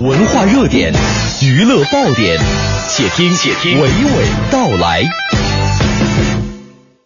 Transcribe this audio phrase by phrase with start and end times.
[0.00, 0.90] 文化热点、
[1.42, 2.38] 娱乐爆点，
[2.88, 5.02] 且听且听娓娓道来。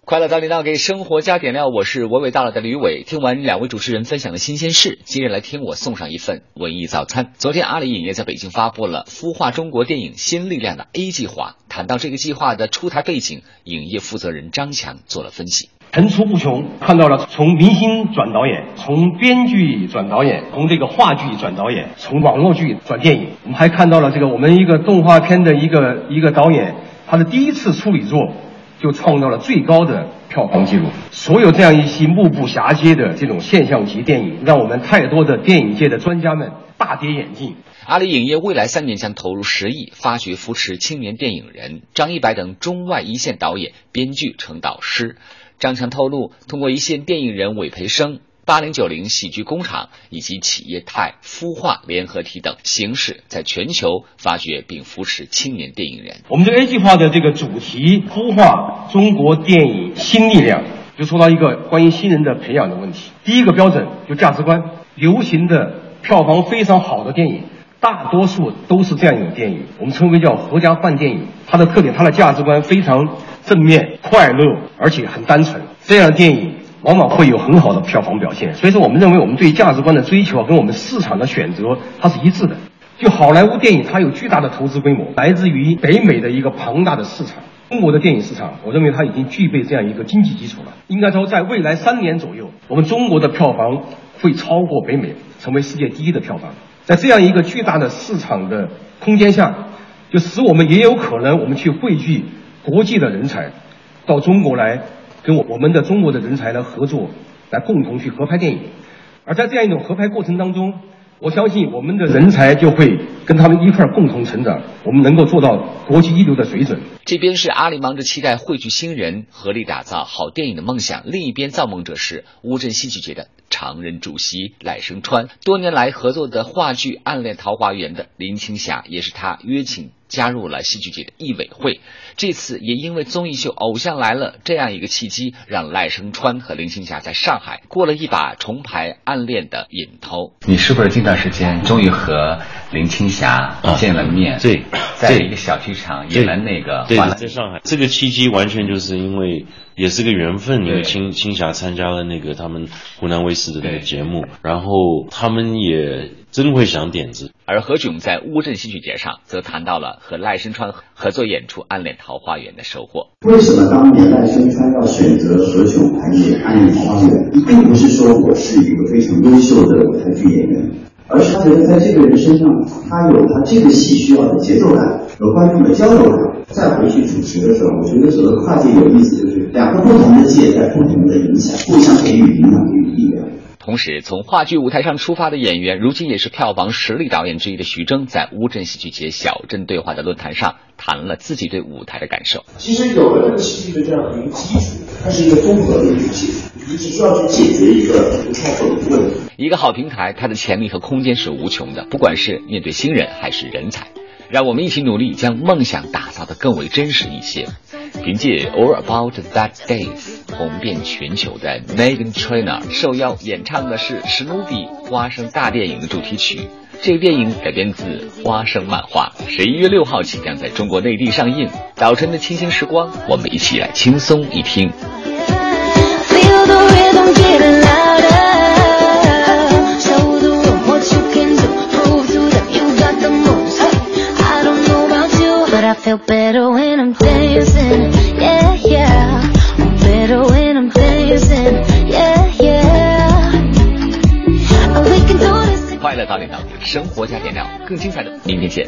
[0.07, 1.69] 快乐早点到，给生活加点料。
[1.69, 3.05] 我是娓娓道来的吕伟。
[3.05, 7.33] 听完两位主持人分享的新鲜事，今日来听我送上一份文艺早餐。
[7.39, 11.57] 昨天，阿里影业在北京发布了孵化中国电影新力量的 A 计划。
[11.71, 15.71] 谈到这个计划的出台背景，影业负责人张强做了分析。
[15.93, 23.29] 层出不穷，看到了从明星转导演，从编剧转导演，从这个话剧转导演，从网络剧转电影。
[23.45, 26.75] 我们还看到了这个我们一个动画片的一个一个导演，
[27.07, 28.19] 他的第一次处理作。
[28.85, 30.89] 就创造了最高的票房记录。
[31.11, 37.57] 所有这样一些目不暇接的这种现象级电影，让我们太多的电影界的专家们大跌眼镜。
[37.87, 45.17] 阿里影业未来三年将投入十亿，发掘扶持青年电影人，张一白等中外一线导演、编剧成导师。
[45.59, 48.21] 张强透露，通过一线电影人韦培生。
[48.47, 56.17] 八零九零喜剧工厂以及企业态孵化联合体等形式，在全球发掘并扶持青年电影人。
[56.29, 60.63] 我们这 A 计划的这个主题孵化中国电影新力量，
[60.99, 63.13] 就说到一个关于新人的培养的问题。
[63.25, 64.63] 第一个标准就价值观，
[64.95, 67.45] 流行的票房非常好的电影，
[67.81, 71.29] 大多数都是这样一种电影，我们称为叫合家欢电影。
[71.47, 75.63] 它的特点，它的价值观非常正面、快乐，而且很单纯。
[75.83, 76.57] 这样的电影。
[76.85, 82.57] 往往会有很好的票房表现，所以说我们认为我们对价值观的追求跟我们市场的选择它是一致的。
[82.99, 87.43] 就好莱坞电影，它有巨大的投资规模，来自于北美的一个庞大的市场。
[87.71, 90.75] 中国的电影市场，我认为它已经具备这样一个经济基础了。
[90.87, 93.83] 应该说，在未来三年左右，我们中国的票房
[94.21, 96.53] 会超过北美，成为世界第一的票房。
[96.83, 98.69] 在这样一个巨大的市场的
[99.01, 99.55] 空间下，
[100.13, 102.27] 就使我们也有可能我们去汇聚
[102.63, 103.51] 国际的人才
[104.07, 104.83] 到中国来。
[105.25, 107.09] 跟我我们的中国的人才来合作，
[107.51, 108.61] 来共同去合拍电影，
[109.25, 110.75] 而在这样一种合拍过程当中，
[111.19, 116.81] 我相信我们的人才就会跟他们一块儿共同成长，我们能够做到国际一流的水准。
[117.05, 129.91] 这边是阿里忙着期待汇聚新人，合力打造好电影的梦想，另一边造梦者是乌镇戏剧节的常任主席赖声川，多年来合作的话剧《暗恋桃花源》的林青霞，也是他约请。
[130.07, 131.81] 加入了戏剧节的艺委会，
[132.17, 140.35] 这次也因为综艺秀《偶像来了》这样一个契机，让赖声川和林青霞在上海过了一把重排暗恋的瘾头。
[140.47, 142.39] 你是不是近段时间终于和
[142.75, 144.39] 林青霞见了面？
[144.41, 144.65] 对，
[144.97, 146.85] 在一个小剧场演了那个。
[146.89, 149.47] 对，在上海，这个契机完全就是因为
[149.77, 152.67] 也是个缘分，因为青青霞参加了那个他们
[152.99, 156.11] 湖南卫视的那个节目，然后他们也。
[156.35, 163.11] 真会想点子，而何炅在乌镇戏剧节上则谈到了和赖声川合作演出《暗恋桃花源》的收获。
[163.25, 167.11] 为什么当年赖声川要选择何炅来演《暗恋桃花源》？
[167.47, 170.71] 并不是说我是一个非常优秀的舞台剧演员，
[171.09, 172.49] 而是他觉得在这个人身上，
[172.89, 176.35] 他有他这个戏需要的节奏感和观众的交流感。
[176.49, 183.27] 再回去主持的时候，我觉得所谓跨界有意思，就是两个不同的界在不同的影响，互相给予影响力力量。
[183.59, 192.45] 同时，从话剧舞台上出发的演员，如今也是票房实力导演之一的徐峥，在乌镇戏剧节小镇对话的论坛上谈了自己对舞台的感受。
[192.59, 199.17] 其实有了这个戏剧的这样的一个基础，它是一个综合的一个基础，你只需要去解决一个不太懂的问题。
[199.37, 203.89] 一个好平台，它的潜力和空间是无穷的，不管是面对新人还是人才，
[204.31, 207.47] 让我们一起努力，将梦想打造的更为真实一些。
[208.03, 216.41] 凭借《All About That Days》红遍全球的 Megan Trainor 受邀演唱的是史努比花生大电影的主题曲。
[216.81, 221.49] 这个电影改编自花生漫画，十一月六号即将在中国内地上映。
[221.77, 224.71] 早晨的清新时光，我们一起来轻松一听。
[235.75, 239.23] Feel better when I'm dancing, yeah, yeah.
[239.59, 243.33] I'm better when I'm dancing, yeah, yeah.
[244.83, 245.77] We can do this.
[245.81, 248.67] 快乐早点到，生活加点料，更精彩的明天见。